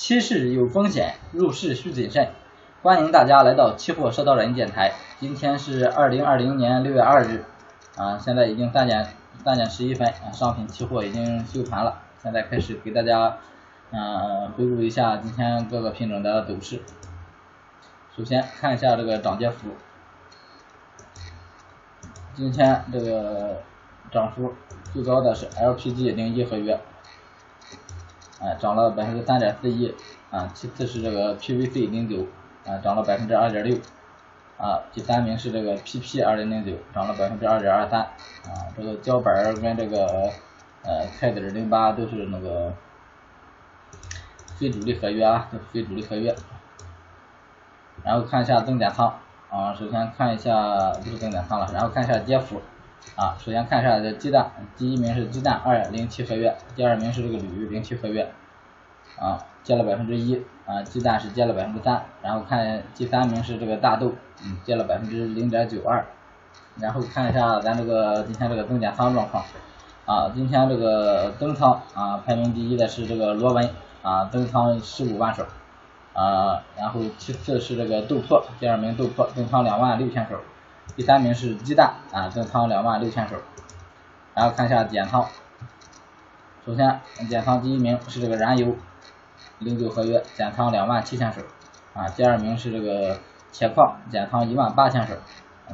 [0.00, 2.30] 期市有风险，入市需谨慎。
[2.80, 4.94] 欢迎大家来到期货说道人电台。
[5.18, 7.44] 今天是二零二零年六月二日，
[7.96, 9.06] 啊，现在已经三点
[9.44, 12.00] 三点十一分，啊，商品期货已经休盘了。
[12.22, 13.36] 现在开始给大家，
[13.90, 16.80] 嗯，回顾一下今天各个品种的走势。
[18.16, 19.68] 首先看一下这个涨跌幅，
[22.34, 23.60] 今天这个
[24.10, 24.54] 涨幅
[24.94, 26.80] 最高的是 LPG 零一合约。
[28.40, 29.94] 啊，涨了百分之三点四一，
[30.30, 32.26] 啊，其次是这个 PVC 零九，
[32.64, 33.76] 啊，涨了百分之二点六，
[34.56, 40.30] 啊，第三名是这个 PP 二零零九，涨了百分之二点二三，啊，这个胶板跟这个
[40.82, 42.72] 呃开子零八都是那个
[44.56, 46.34] 非主力合约啊，非主力合约。
[48.02, 49.14] 然后看一下增减仓，
[49.50, 52.62] 啊，首先看一下不是增减仓了，然后看一下跌幅。
[53.16, 58.30] 啊，首先看一下这鸡蛋，第一名是鸡蛋二零七合约，第二名是这个铝零七合约，
[59.18, 64.12] 啊，接了百分之一，啊，鸡蛋是接了百分之三，然后看第三名是这个大豆，
[64.44, 66.06] 嗯，接了百分之零点九二，
[66.76, 69.44] 然后看一下咱这个今天这个增减仓状况，
[70.06, 73.70] 啊，今天这个增仓啊排名第一的是这个螺纹，
[74.02, 75.44] 啊，增仓十五万手，
[76.14, 80.36] 啊，然后其次是这个豆粕，第二名豆粕增仓两万六千手。
[80.96, 83.36] 第三名是鸡蛋啊，增仓两万六千手，
[84.34, 85.24] 然后看一下减仓，
[86.66, 88.74] 首先减仓第一名是这个燃油
[89.60, 91.40] 零九合约减仓两万七千手。
[91.92, 93.18] 啊，第二名是这个
[93.50, 95.14] 铁矿减仓一万八千手，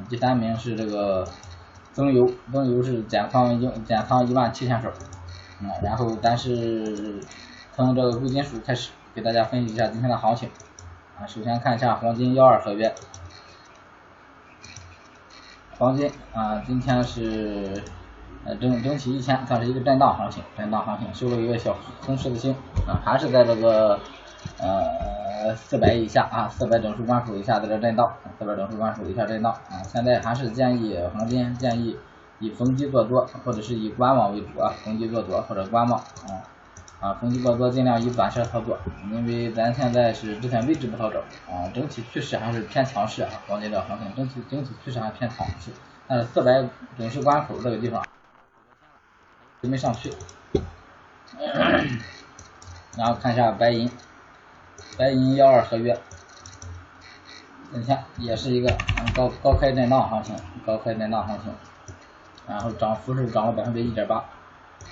[0.09, 1.29] 第三名是这个
[1.92, 7.20] 增油增油是减仓一减仓一万七千手，啊，然后咱是
[7.73, 10.48] 从这个贵金属开始给大家分析一下今天的行情。
[11.19, 12.95] 啊，首先看一下黄金幺二合约。
[15.79, 17.84] 黄金啊，今天是
[18.47, 22.55] 呃整整体一千，算是一个震荡行情，震荡行情收了一个小红十字星
[22.86, 23.98] 啊，还是在这个
[24.58, 31.96] 呃四百以下啊，四百整数关口以下在这震荡，四百整数关口以下震荡啊，现在还是建议黄金建议
[32.39, 36.55] 以逢低做多，或者是以观望为主啊，逢低做多或者观望啊。
[36.98, 38.79] 啊，逢低做多，尽量以短线操作，
[39.12, 45.70] 因为咱现在是之前位置不好找啊，整体趋势还是偏强势啊，黄金这行情整体整体趋势还偏强势，
[46.08, 46.64] 但是四百
[46.98, 48.02] 整数关口这个地方
[49.62, 50.12] 没上去，
[52.96, 53.90] 然后看一下白银，
[54.96, 55.98] 白银幺二合约，
[57.72, 58.78] 今天也是一个
[59.14, 61.52] 高高开震荡行情，高开震荡行情，
[62.46, 64.24] 然后涨幅是涨了百分之一点八。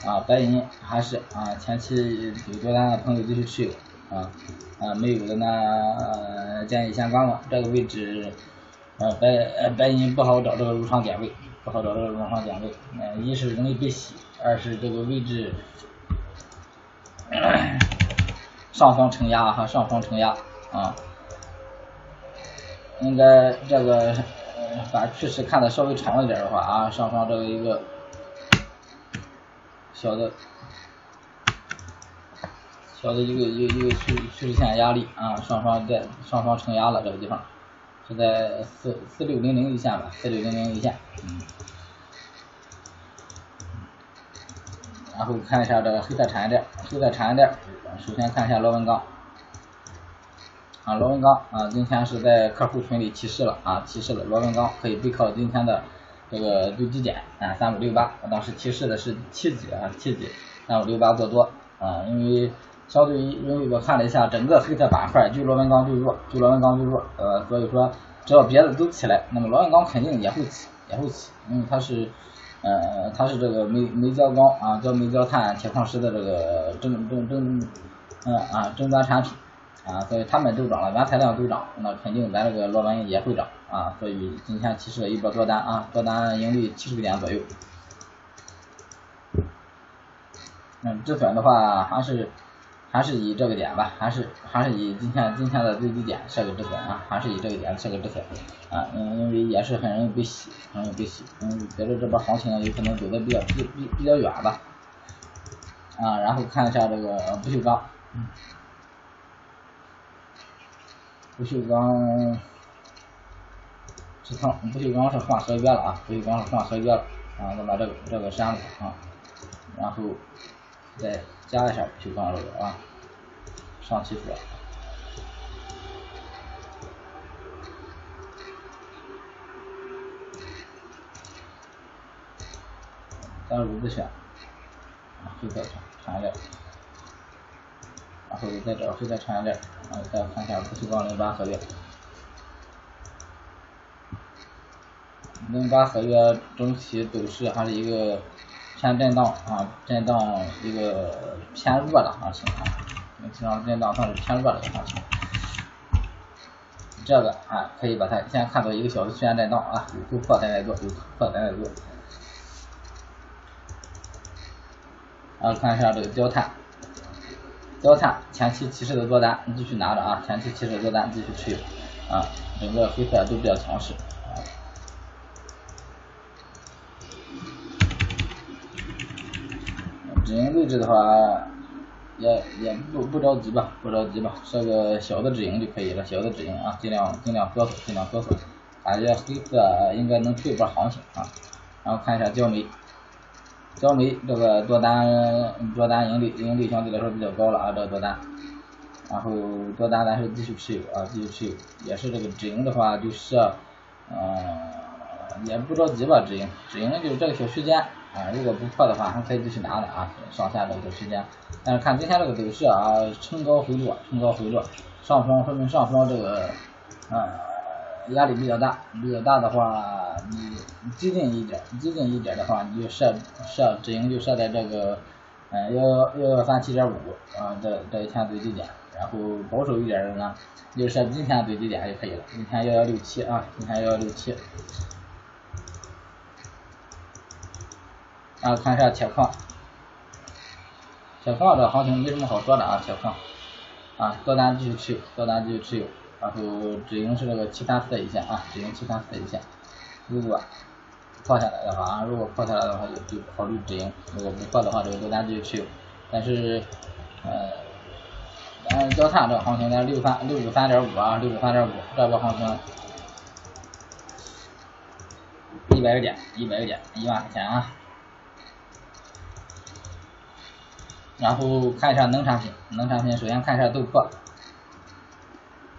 [0.04, 3.70] 啊，白银还是啊，前期有多单的朋友继续持有
[4.10, 4.30] 啊，
[4.80, 7.40] 啊没有的呢，建议先观望。
[7.48, 8.32] 这个位置，
[8.98, 11.32] 呃白白银不好找这个入场点位，
[11.64, 12.72] 不好找这个入场点位。
[13.00, 14.14] 呃，一是容易被洗，
[14.44, 15.52] 二是这个位置
[18.70, 20.36] 上方承压哈，上方承压
[20.70, 20.94] 啊，
[23.00, 24.14] 应该这个
[24.92, 27.82] 把趋势看的稍微长一点的话啊，上方这个一个。
[29.94, 30.30] 小的，
[33.00, 37.40] 小的一个一个一个趋趋势线压力啊，上方在上方承压了这个地方，
[38.08, 41.40] 是在四四六零零一线吧，四六零零一线，嗯，
[45.16, 47.50] 然后看一下这个黑色产业链，黑色产业链，
[47.98, 49.02] 首先看一下螺纹钢，
[50.84, 55.82] 啊螺纹钢啊，今天是在客户群里提示了啊，提示了螺纹钢可以背靠今天的。
[56.30, 60.28] 这个最低点啊，三五六八，我当时提示的是七级啊，七级，
[60.66, 61.48] 三五六八做多。
[61.78, 62.50] 啊，因为
[62.88, 67.90] 相对于因为我看了一下整个黑色板块，就螺纹钢最弱，就螺纹钢最弱，呃，所以说
[68.24, 72.08] 只要别的都起来，那么螺纹钢肯定也会起，也会起，因为它是
[72.62, 77.60] 呃它是这个煤煤焦钢啊，焦煤焦炭铁矿石的这个正正正
[78.26, 79.32] 嗯啊终端产品。
[79.86, 83.94] 啊，所以他们都涨了，原材料都涨，那肯定咱这个螺纹也会涨啊。
[84.00, 87.38] 所以今天提示了一波多单啊，多单盈利七十个点左右。
[90.80, 92.30] 嗯，止损的话还是
[92.94, 98.22] 还是以这个点吧，还是还是以今天今天的最低点设个止损啊，还是以这个点设个止损
[98.70, 101.24] 啊，因因为也是很容易被洗，很容易被洗。
[101.40, 104.60] 嗯，觉得这波行情呢有可能走的比较比比比较远吧。
[105.98, 107.82] 啊，然后看一下这个不锈钢。
[111.36, 112.38] 不锈钢，
[114.22, 117.02] 是仓不锈钢是换合约了啊，不锈钢是换合约了
[117.40, 118.94] 啊，咱把这个这个删了啊，
[119.76, 120.04] 然后
[120.96, 122.76] 再加一下不锈钢这个啊，
[123.82, 124.34] 上期说，
[133.50, 134.08] 加入自选，
[135.40, 135.72] 黑色产
[136.04, 136.32] 产料。
[138.30, 139.56] 然后再找回再长一点，
[139.90, 141.58] 然后再看一下不锈钢零八合约。
[145.50, 146.16] 零八合约
[146.56, 148.20] 整体走势还是一个
[148.84, 151.18] 偏震荡啊，震荡一个
[151.54, 152.60] 偏弱的行情啊，
[153.32, 155.02] 这场震荡算是偏弱的行情。
[157.02, 161.64] 这个啊，可以把它先看作一个小的区间震荡啊，有突破咱再做，有突破咱再做。
[165.40, 166.50] 然后看一下这个焦炭，
[167.82, 171.56] 焦炭前期其实的多单你继续拿着啊，前期其实的多单继续持有
[172.14, 172.20] 啊，
[172.60, 173.94] 整个黑色都比较强势。
[180.34, 181.46] 止盈位置的话，
[182.18, 188.30] 也也不不着急吧，不着急吧，设个小的止盈就可以了，小的止盈啊，尽量尽量缩手，尽量缩手，
[188.82, 191.22] 感觉黑色应该能推一波行情啊。
[191.84, 192.66] 然后看一下焦煤，
[193.76, 198.18] 焦煤这个多单多单盈利盈利相对来说比较高了啊，这个多单，
[199.08, 199.30] 然后
[199.76, 201.52] 多单咱是继续持有啊，继续持有，
[201.84, 203.54] 也是这个止盈的话就设，
[204.10, 207.86] 嗯，也不着急吧，止盈止盈就是这个小区间。
[208.14, 211.24] 啊，如果不破的话，还可以继续拿的啊，上下这个时间。
[211.64, 214.62] 但是看今天这个走势啊，冲高回落，冲高回落，
[215.02, 216.48] 上方说明上方这个
[217.10, 217.28] 呃
[218.10, 220.56] 压力比较大，比较大的话，你
[220.96, 223.12] 激进一点，激进一点的话，你就设
[223.46, 224.96] 设止盈就设在这个
[225.50, 226.92] 嗯幺幺幺幺三七点五
[227.36, 229.18] 啊这这一天最低点，然后
[229.50, 230.32] 保守一点的呢，
[230.76, 234.36] 就设今天最低点就可以了，今天幺幺六七啊，今天幺幺六七。
[238.44, 239.30] 然后看一下铁矿，
[241.22, 243.14] 铁矿这行情没什么好说的啊，铁矿。
[243.96, 245.86] 啊多单继续持有，多单继续持有，
[246.20, 246.38] 然后
[246.86, 249.40] 止盈是这个七三四一线啊，止盈七三四一线，
[250.08, 250.38] 如果
[251.24, 255.64] 破下来的话啊，如果破下来的话就就考虑止盈，如果不破的话这个多单继续持有，
[256.10, 256.62] 但是
[257.24, 257.50] 呃，
[258.68, 262.58] 咱焦炭这个行情咱六三六五三点五啊，六五三点五这波行情
[265.70, 267.72] 一百个点，一百个点，一万块钱啊。
[271.18, 274.08] 然后看一下能产品，能产品首先看一下豆粕，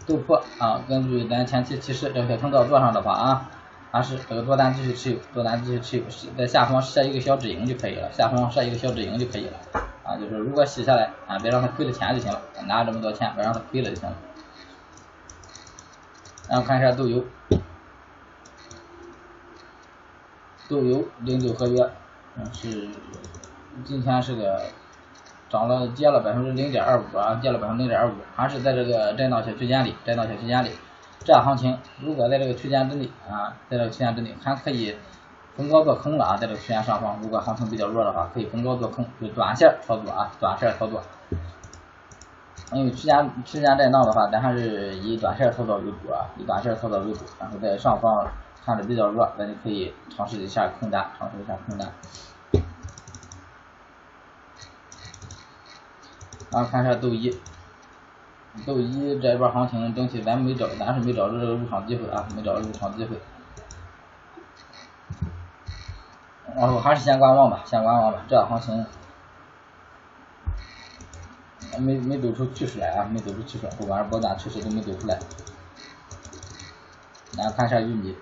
[0.07, 3.49] 豆粕啊，根据咱前期提示这个小通道做上的话啊，
[3.91, 6.03] 还是这个多单继续持有，多单继续持有，
[6.37, 9.57] 在下方设一个小止盈就可以了，下方设一个小止盈就可以了
[10.05, 14.15] 啊，就是如果洗下来啊，别让它亏了钱就行了，拿这么多钱别让它亏了就行了。
[16.47, 17.25] 然后看一下豆油，
[20.69, 21.91] 豆油零九合约，
[22.37, 22.87] 嗯是
[23.83, 24.61] 今天是个。
[25.55, 30.71] 涨了，跌了百分之零点二五啊，跌了百分之零点二五，还是在这个震荡小区间里，震荡小区间里，
[31.23, 34.93] 这行情如果在这个区间之内啊，在这个区间之内还可以
[35.55, 41.01] 逢高做空了啊，在这个区间上方，如果行情比较弱的话，可以逢高做空，就短线操作啊，短线操作。
[42.73, 48.27] 因为区间区间震荡的话，咱还是以短线操作为主啊，以短线操作为主，然后在上方
[48.65, 51.87] 看着比较弱，咱就可以尝试一下空单，尝试一下空单。
[56.55, 57.29] 然后看一下豆一，
[58.65, 63.19] 豆一这一波行情整体咱没找，咱是没找着这个入场机会啊，没找着入场机会。
[66.55, 68.85] 然后还是先观望吧，先观望吧，这行情
[71.77, 75.19] 没没走出趋势来啊，没走出趋势，不管是波段趋势都没走出来。
[77.35, 78.15] 然后看一下玉米。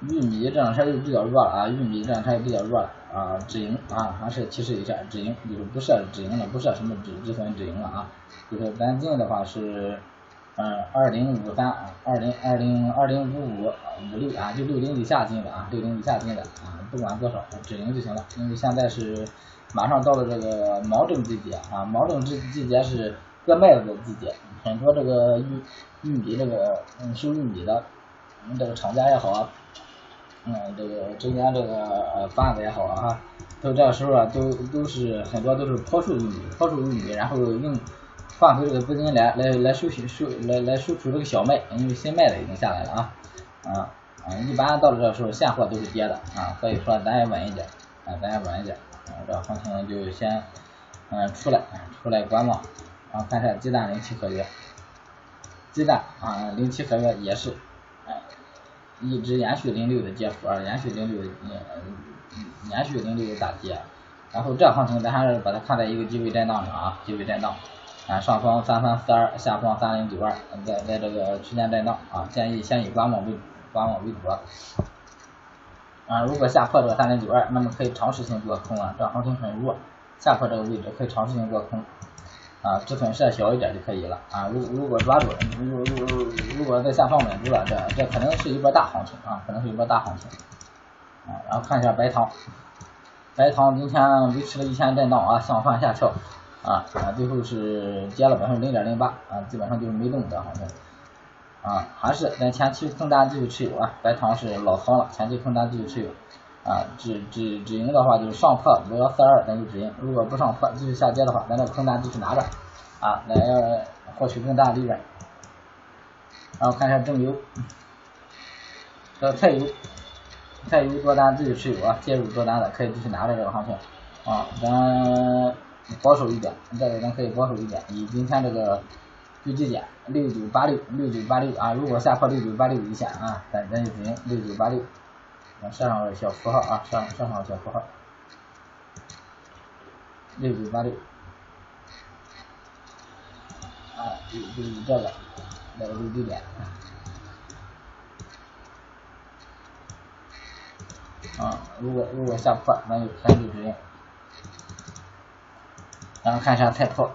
[0.00, 8.08] 玉米这两天就比较弱了啊，玉米这两天也比较弱了啊，止盈啊，还是提示一下，止盈就是不设止盈了，不设什么止止损止盈了啊，
[8.50, 9.98] 就是咱进的话是
[10.56, 13.72] 嗯二零五三啊，二零二零二零五五
[14.12, 19.26] 五六啊，就六零以下进的啊，六零以下进的啊，不管多少止盈就行了，因为现在是
[19.74, 25.62] 马上到了这个毛种季节啊，毛种季季节是割麦子的季节，很多这个玉
[26.02, 27.82] 玉米这个嗯收玉米的
[28.44, 29.48] 我们这个厂家也好啊。
[30.50, 33.20] 嗯，这个中间这个贩子也好啊，哈，
[33.60, 37.78] 到这个时候啊，都都是很多都是抛售玉米，抛售玉米，然后用
[38.40, 43.12] 换回这个资金来来来收取收来来收取这个小麦，因为新麦子已经下来了啊，
[43.64, 43.90] 啊
[44.24, 47.66] 啊，一般到了这时候现货都是跌的啊，所以说咱也稳一点，
[48.06, 48.74] 啊，咱也稳一点，
[49.08, 50.42] 啊，这行情就先
[51.10, 51.60] 嗯出来
[52.02, 52.58] 出来观望，
[53.12, 54.46] 然后看一下鸡蛋零七合约，
[55.72, 57.54] 鸡蛋啊零七合约也是。
[59.00, 63.80] 一直延续零六的跌幅啊，延续零六的嗯，延续零六的大跌，
[64.32, 67.54] 然后这行情咱还是把它看在一个低位震荡上啊，低位震荡，
[68.08, 70.32] 啊上方三三四二，下方三零九二，
[70.64, 73.38] 在在这个区间震荡啊，建议先以观望为，
[73.72, 74.18] 观望为主
[76.08, 79.76] 啊，如果下破这个三零九二，那么可以尝试性做空啊，这行情很弱
[80.18, 81.84] 下破这个位置可以尝试性做空，
[82.62, 84.48] 啊，止损设小一点就可以了啊。
[84.52, 85.28] 如如果抓住，
[85.58, 85.97] 如如如如
[86.68, 90.30] 果在下方稳住了，这这可能是一波大行情啊，可能是一波大行情
[91.26, 91.34] 啊。
[91.48, 92.28] 然后看一下白糖，
[93.34, 96.12] 白糖今天维持了一天震荡啊，上蹿下跳
[96.62, 100.66] 啊啊，最后是跌了百分之零点零八啊，基本上就是没动的行情
[101.62, 106.10] 啊，还是咱前期空单继续持有啊，白糖是老仓了，前期空单继续持有。
[106.64, 112.42] 啊，止止止盈的话就是上破五幺四二，咱就止盈；如果不上破，继续下跌的话，咱这个空单继续拿着，
[113.00, 113.34] 啊，来
[114.18, 115.00] 获取更大利润。
[116.58, 117.34] 然后看一下正油，
[119.20, 119.66] 这菜油，
[120.66, 123.74] 菜油多单自己持有啊，介入多单的可以继续拿着这个行情，
[124.32, 125.54] 啊，咱
[126.02, 128.82] 保守一点，这个咱可以保守一点，以今天这个
[129.44, 134.82] 最低点六九八六，六九八六啊，如果下破六九八六一线啊，咱咱就止盈六九八六。
[135.60, 137.82] 上上个小符号啊，上上上小符号，
[140.36, 140.92] 六九八六，
[143.96, 145.10] 啊，就就是这个。
[145.78, 146.42] 那个最低点，
[151.38, 153.74] 啊，如果如果下破，那就偏就止盈。
[156.24, 157.10] 然后看一下太破，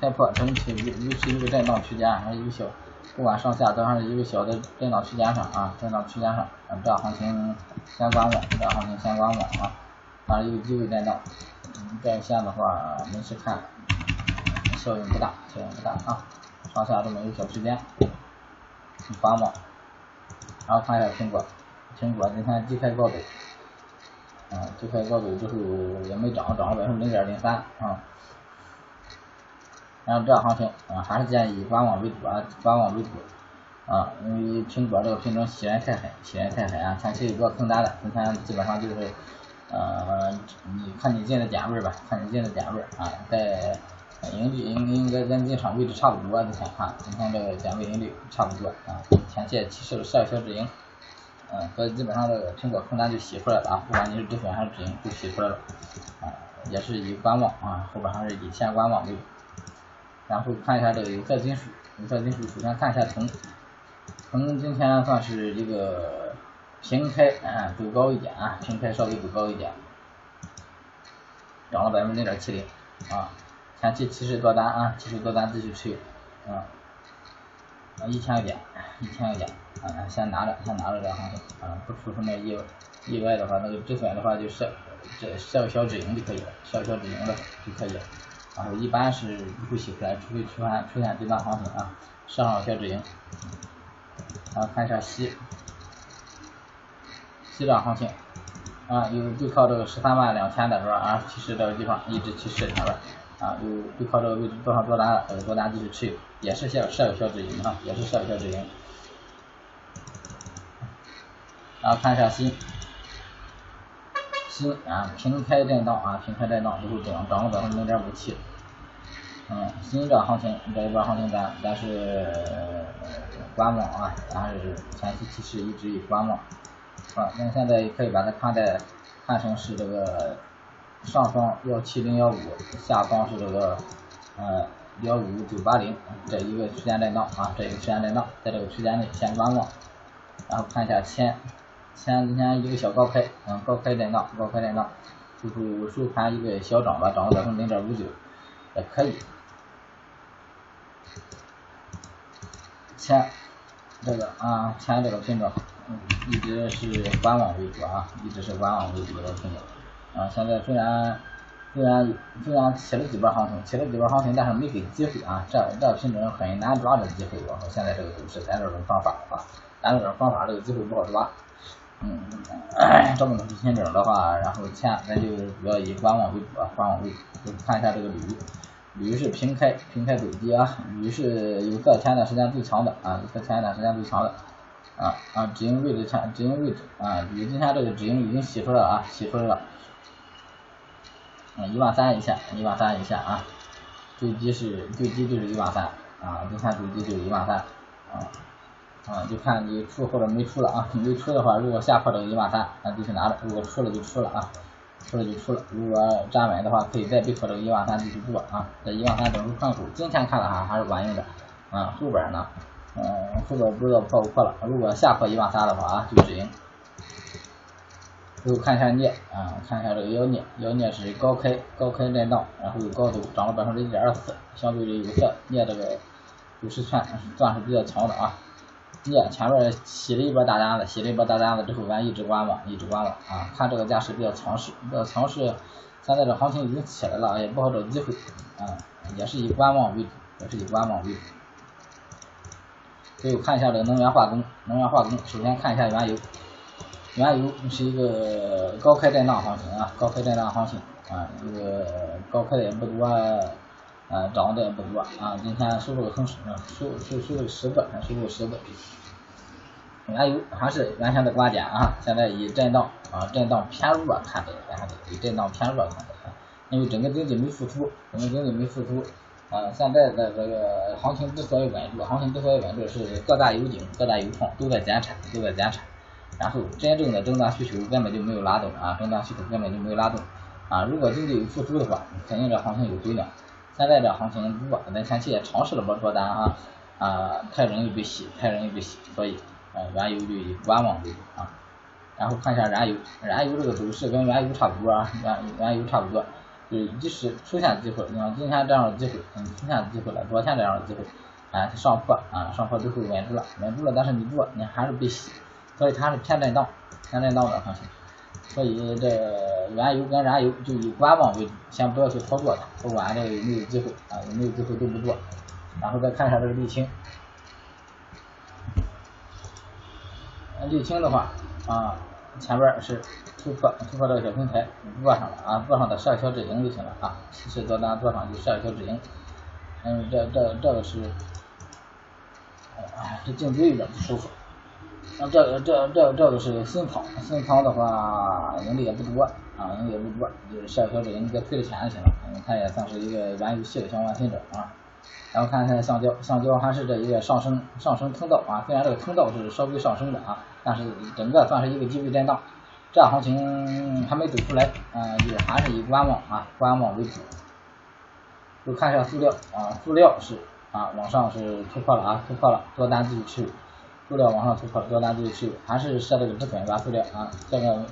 [0.00, 2.64] 太破整体维维持一个震荡区间，还有小。
[3.14, 7.54] 不管上下都还是一个小的震荡区间上啊，震荡区间上，啊，这行情
[7.86, 9.70] 先观望，这行情先观望啊，
[10.26, 11.20] 反正有机会震荡，
[11.76, 13.64] 嗯，这线的话没事看，
[14.78, 16.24] 效应不大，效应不大啊，
[16.74, 17.78] 上下这么一个小区间，
[19.20, 19.52] 观望，
[20.66, 21.44] 然后看一下苹果，
[21.98, 23.14] 苹果今天低开高走，
[24.50, 25.52] 嗯，低开高走之后
[26.08, 28.00] 也没涨，涨了百分之零点零三啊。
[30.04, 33.10] 然后这行情啊，还是建议观望为主啊，观望为主
[33.86, 39.10] 啊，因为苹果这个品种起源太狠，起源太狠啊，前期有做空单的，今天基本上就是
[39.70, 40.30] 呃，
[40.64, 43.78] 你看你进的点位吧，看你进的点位啊，在
[44.30, 50.66] 盈利应应该跟进场位置差不多，今天看今天这个点位盈利差不多啊，前期其实设小止盈，
[51.52, 55.58] 嗯，所以基本上这个苹果空单就洗出来了啊，不管你是止损还是止盈，都洗出来了
[56.20, 56.30] 啊，
[56.70, 59.18] 也是以观望啊，后边还是以先观望为主。
[60.28, 63.28] 然后看一下这个有色金属，有色金属首先看一下铜，
[64.30, 66.32] 铜今天算是一个
[66.80, 69.72] 平开啊，走高一点啊，平开稍微走高一点，
[71.70, 72.64] 涨了百分之零点七零
[73.10, 73.28] 啊，
[73.82, 75.96] 前期七十多单啊，七十多单继续持有
[76.46, 76.62] 啊，
[78.06, 78.56] 一千个点，
[79.00, 79.50] 一千个点
[79.82, 82.62] 啊，先拿着，先拿着这行情啊，不出什么意外
[83.08, 84.70] 意外的话，那个止损的话就设
[85.20, 87.34] 这设个小止盈就可以了，设个小止盈的
[87.66, 88.00] 就可以了。
[88.56, 89.36] 然后一般是
[89.68, 91.90] 不洗出来，除非出现出现这段行情啊，
[92.28, 93.02] 上好小止盈。
[94.54, 95.32] 然后看一下西，
[97.50, 98.08] 西段行情
[98.86, 100.94] 啊，有就靠这个十三万两千的是吧？
[100.94, 102.94] 啊，其实这个地方一直去试前面
[103.42, 108.64] 啊，就就靠这个位置做上多单了，这个多单继续持有，也是设设个小止盈啊，也是设个小止盈。
[111.82, 112.54] 然后看一下新。
[114.48, 118.36] 新啊，平开震荡啊，平开震荡之后涨涨了百分之零点五七，
[119.48, 122.30] 嗯，新的行情这一波行情咱咱是
[123.56, 126.38] 观望啊，咱是前期其实一直以观望，
[127.16, 128.78] 啊，那现在可以把它看待
[129.26, 130.36] 看成是这个
[131.04, 132.36] 上方幺七零幺五，
[132.78, 133.76] 下方是这个
[134.36, 134.66] 呃
[135.00, 139.68] 幺五九八零这一个区间震荡啊，这一个区间震荡，在这个区间内先观望，
[140.48, 141.36] 然后看一下千。
[141.94, 144.90] 前今天一个小高开，嗯，高开震荡，高开震荡，
[145.40, 148.04] 最后收盘一个小涨吧，涨了百分之零点五九，
[148.74, 149.16] 也可以。
[152.96, 153.28] 前
[154.02, 155.52] 这个啊，前这个品种，
[155.88, 155.98] 嗯，
[156.30, 159.60] 一直是观望为主啊，一直是观望为主的品种。
[160.14, 161.18] 啊，现在虽然
[161.74, 162.12] 虽然
[162.44, 167.38] 虽然起了几波行情，起了几波行情，但是没给机会啊，这这品种很难抓着机会。
[167.48, 169.40] 我说现在这个走势，咱这种方法啊，
[169.82, 171.28] 咱这种方法这个机会不好抓。
[172.04, 172.18] 嗯，
[173.16, 177.16] 这么多品种的话，然后前咱就主要以观望为主啊，观望为主。
[177.44, 178.20] 就看一下这个铝，
[178.94, 184.32] 铝是平开平开走低啊，铝是有色前段时间最强的啊，有色前段时间最强的
[184.96, 189.60] 啊啊，止盈位置前止盈位置啊，铝今天这个止盈已经洗出来了啊，洗出来了，
[191.66, 193.44] 一万三以下，一万三以下啊，
[194.16, 195.84] 最低是最低就是一万三
[196.20, 198.22] 啊，今天最低就是一万三啊。
[199.04, 204.48] 啊，就看你出或者没出了啊，没出的话，如果下破这个一万三，那继续拿着；如果出了就出了啊，
[205.04, 205.60] 出了就出了。
[205.70, 211.24] 如果站稳的话，可以再背靠这个一万三继续做啊，在一万三整数看股，今天看的哈还是管用的
[211.72, 212.46] 啊，后边呢，
[212.94, 213.02] 嗯，
[213.50, 214.54] 后边不知道破不破了。
[214.62, 216.48] 如果下破一万三的话啊，就止盈。
[218.42, 225.96] 最后看一下镍啊，看一下这个妖镍，妖镍是高开高开震荡，然后有高度，涨了百分之一点二四，相对于有色镍这个
[226.62, 227.06] 五十串
[227.36, 228.34] 算是比较强的啊。
[229.04, 235.54] 镍前面洗了一波大单子，洗了一波大单子之后，咱一直观望，一直观望啊，看这个架势比较强势，比较强势，
[236.02, 238.12] 现在这行情已经起来了，也不好找机会
[238.58, 238.66] 啊，
[239.16, 240.08] 也是以观望为主，
[240.40, 241.20] 也是以观望为主。
[243.18, 246.16] 最后看一下这个能源化工，能源化工，首先看一下原油。
[247.14, 251.86] 原油是一个高开震荡行情啊，高开震荡行情啊，这个
[252.30, 255.36] 高开的也不多，啊，涨的也不多啊。
[255.42, 258.56] 今天收了个横啊，收收收了十个，收了十个。
[260.06, 266.32] 原油还是原先的观点啊，现在以震荡啊，震荡偏弱看待，还是以震荡偏弱看待啊。
[266.70, 269.04] 因为整个经济没复苏，整个经济没复苏
[269.54, 275.84] 啊，现在的这个行情之所以稳住，行情之所以稳住，是各大油井、各大油矿都在减产，都在减产。
[276.38, 280.20] 然后真正的终端需求根本就没有拉动啊，终端需求根本就没有拉动
[280.68, 280.84] 啊。
[280.84, 283.28] 如果经济有复苏的话，肯定这行情有回暖。
[283.76, 286.56] 现在这行情不弱，咱前期也尝试了波多单啊
[286.98, 289.38] 啊，太容易被洗，太容易被洗，所以
[289.74, 291.48] 呃原油就以观望为主啊。
[292.18, 296.24] 然后看一下燃油，燃油这个走势跟原油差不多啊，原原油差不多，
[296.70, 301.00] 就是即使出现机会，你像今天这样的机会，嗯，出现机会了，昨天这样的机会，
[301.50, 305.32] 哎，上破啊，上破之后稳住了，稳住了，但是你做你还是被洗。
[305.82, 306.64] 所以它是偏震荡，
[307.10, 307.82] 偏震荡的行情，
[308.50, 309.08] 所以这
[309.74, 315.16] 原油跟燃油就以观望为主，先不要去操作它，不管这有没有机会啊，有没有机会都不做，
[315.80, 316.88] 然后再看一下这个沥青，
[320.70, 321.32] 沥青的话
[321.66, 321.96] 啊，
[322.38, 323.02] 前边是
[323.36, 324.68] 突破突破这个小平台，
[325.02, 329.00] 做上了啊，做上的设小止盈就行了啊，其实做单做上就设小止盈，
[329.82, 331.10] 嗯，这这这个是，
[332.96, 334.28] 哎，这颈椎有点不舒服。
[335.18, 339.22] 那这这这这个是新仓，新仓的话盈利也不多
[339.56, 342.10] 啊，盈利也不多，就是设小止盈给退了钱就行了。
[342.46, 344.72] 它也算是一个原游戏的相关品种啊。
[345.32, 350.84] 然后看一下橡胶，橡胶还是这一个上升上升通道啊，虽然这个通道是稍微上升的啊，但是
[351.16, 352.40] 整个算是一个机会震荡，
[352.92, 357.20] 这行情还没走出来，嗯，也还是以观望啊，观望为主。
[358.66, 360.38] 就看一下塑料啊，塑料是
[360.72, 363.48] 啊，往上是突破了啊，突破了，多单继续持有。
[364.12, 367.82] 塑料往上突破，多单继续，还是设这个止损，把塑料啊，这个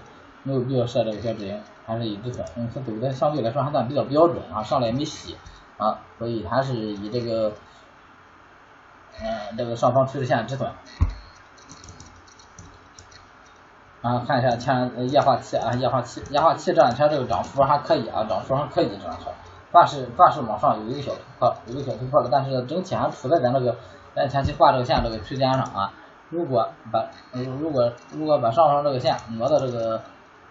[0.42, 5.38] 没有必要设这个小止盈，还是以止损，嗯，它走的相对来说还算比较标准啊，上来没洗
[5.78, 7.54] 啊，所以还是以这个，
[9.22, 10.70] 嗯，这个上方趋势线止损。
[14.02, 19.34] 啊看一下前液化气啊，液化气，液化气这两天这个涨幅还可以啊，涨幅还可以这两天，
[19.72, 23.74] 算是算是往上有一个小突破，有一个小突破了，但是整体还处在咱这个
[24.14, 25.90] 咱前期画这个线这个区间上啊。
[26.30, 30.00] 如果把如果如果把上方这个线挪到这个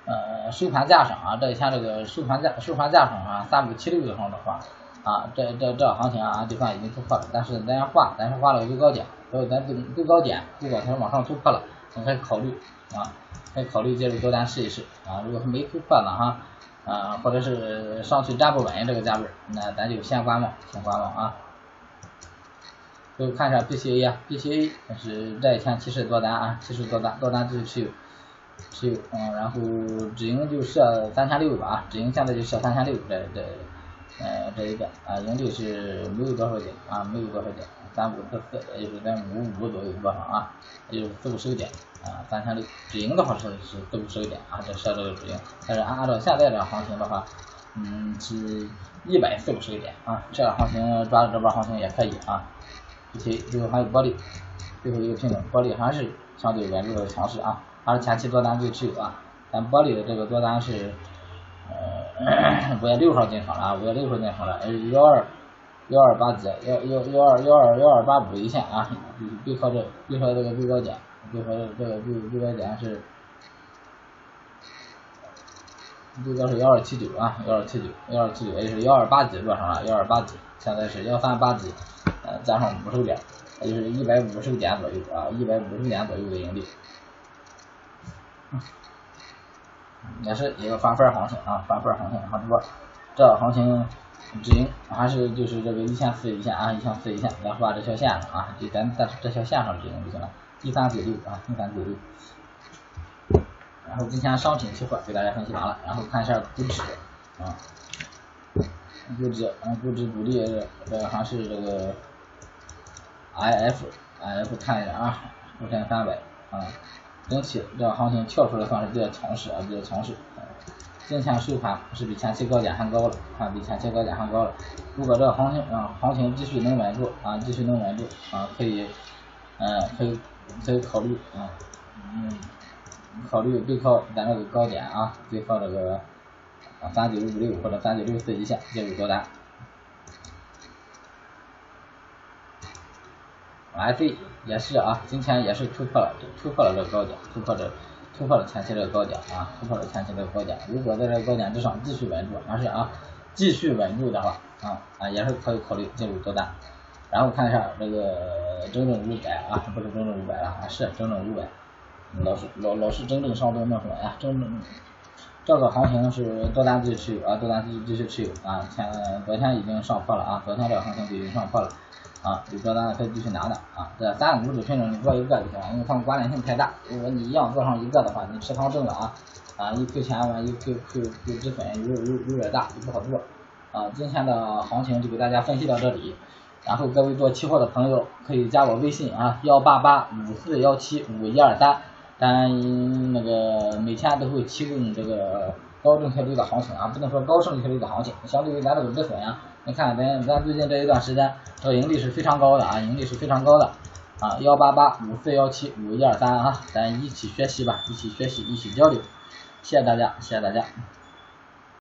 [0.06, 4.60] 呃收盘价上啊，这一天这个收盘价收盘价上啊三五七六的上的话
[5.04, 12.60] 啊，这这这行情啊就算已经突破了，但是咱画咱是画了个最高点，所以咱最最高点如果它往上突破了，咱可以考虑
[12.94, 13.08] 啊，
[13.54, 15.24] 可以考虑介入多单试一试啊。
[15.26, 16.38] 如果是没突破呢哈
[16.86, 21.36] 啊，或者是上去站不稳这个价位，那咱就先观望，先观望啊。
[23.20, 27.88] 最后看一下 BCA 啊，BCA 是这一天七十多单啊，七十多单多单继续持有
[28.72, 29.60] 持有，嗯，然后
[30.16, 33.42] 止盈就设三千六吧啊，止盈现在就设三千六这这
[34.24, 40.54] 呃这一个啊，盈利是没有多少点啊，没有多少点，三五四四也就是在五五左右多少啊，
[40.90, 41.70] 也就是四五十个点
[42.06, 47.26] 啊，三千六止盈的话是是四五十个点啊，这设这个止盈，但是按照现在这行情的话，
[47.76, 48.66] 嗯是
[49.06, 52.48] 一百四五十个点啊，这样行情抓的这波行情也可以啊。
[53.16, 54.14] OK，最后还有玻璃，
[54.84, 59.16] 最后一个品种，玻璃还是相对稳住的强势啊，还是前期多单最持有啊。
[59.52, 60.94] 咱玻璃的这个多单是
[61.70, 64.60] 呃五月六号进场了啊，五月六号进场了，
[64.92, 65.26] 幺二
[65.88, 68.88] 幺二八几，幺幺幺二幺二幺二八五一线啊，
[69.44, 70.96] 背靠这背靠这个最高点，
[71.34, 73.02] 背靠这个最最高点是
[76.24, 81.74] 最高是幺二七九啊，幺二七九幺二七九，也是幺二八几做上了，幺二八几，现在是幺三八几。
[82.44, 83.18] 加上五十个点，
[83.62, 86.66] 也就是一百五十个点左右啊，一百五十个点左右的盈利，
[90.22, 92.62] 也是一个翻番行情啊，翻番行情差不多。
[93.16, 93.86] 这行情
[94.42, 100.30] 止盈还是就是这个一千四一线啊，一千四一线，咱画这条线上啊，就咱在这条线上止盈就行了，
[100.62, 101.96] 一三九六啊，一三九六。
[103.88, 106.82] 然后今天商品期货给大家分析完了，然后看一下股指
[107.40, 107.56] 啊，
[109.18, 111.94] 股指嗯，股指主力这还是这个。
[113.40, 113.86] I F
[114.22, 115.22] I F 看一下啊，
[115.58, 116.20] 沪深三百
[116.52, 116.68] 啊
[117.30, 120.14] 整体这个行情跳出来算是比较强势啊，比较强势。
[121.08, 124.54] 今天收盘是比前期高点还高了啊，比前期高点还高了。
[124.96, 128.88] 如果这个行情啊，行情继续能稳住啊，继续能稳住啊，可以，
[129.58, 130.20] 嗯，可以
[130.66, 131.50] 可以考虑啊，
[132.14, 132.32] 嗯，
[133.32, 135.96] 考虑背靠咱这个高点啊，背靠这个
[136.82, 139.24] 啊三九五六或者三九六四一线介入多单。
[143.80, 144.16] IC
[144.46, 147.72] 也是啊，今天也是突破了，突破了这个高点，突破这。
[148.18, 150.58] 突破了前期这个高点啊，突破了前期这个高点。
[150.68, 152.92] 如果在这个高点之上继续稳住，还是啊
[153.34, 156.46] 继续稳住的话啊啊也是可以考虑进入多单。
[157.10, 161.48] 然后看一下这个整整五百啊，不是整整五百了啊，是整整五百。
[162.22, 164.14] 老是老老是整整上多那什么呀？
[164.20, 164.62] 整整
[165.46, 168.68] 这个行情是多单继续持有啊，多单继续继续持有啊。
[168.76, 168.92] 前
[169.26, 171.70] 昨天已经上破了啊，昨天这个行情就已经上破了。
[172.22, 176.74] 啊，有多单的可以继续拿的啊，这三五指品种你做一个就行了，因为它们关联性太大。
[176.90, 179.14] 如果你一样做上一个的话，你持仓挣了啊
[179.58, 183.22] 啊一亏钱完一亏亏亏止损有有有点大，就不好做。
[183.72, 186.16] 啊，今天的行情就给大家分析到这里，
[186.66, 191.78] 然后各位做期货的朋友可以加我微信啊，幺八八五四幺七五一二三，
[192.18, 199.40] 咱那个每天都会提供这个高正确率的行情啊，不能说高胜率的行情，相对于咱这个止损啊。
[199.66, 203.66] 你看，咱咱最近这一段时间，这个盈利是非常高的啊，盈利是非常高的
[204.20, 209.00] 啊，幺八八五四幺七五一二三啊，咱一起学习吧，一起学习，一起交流，
[209.62, 210.66] 谢谢大家，谢谢大家。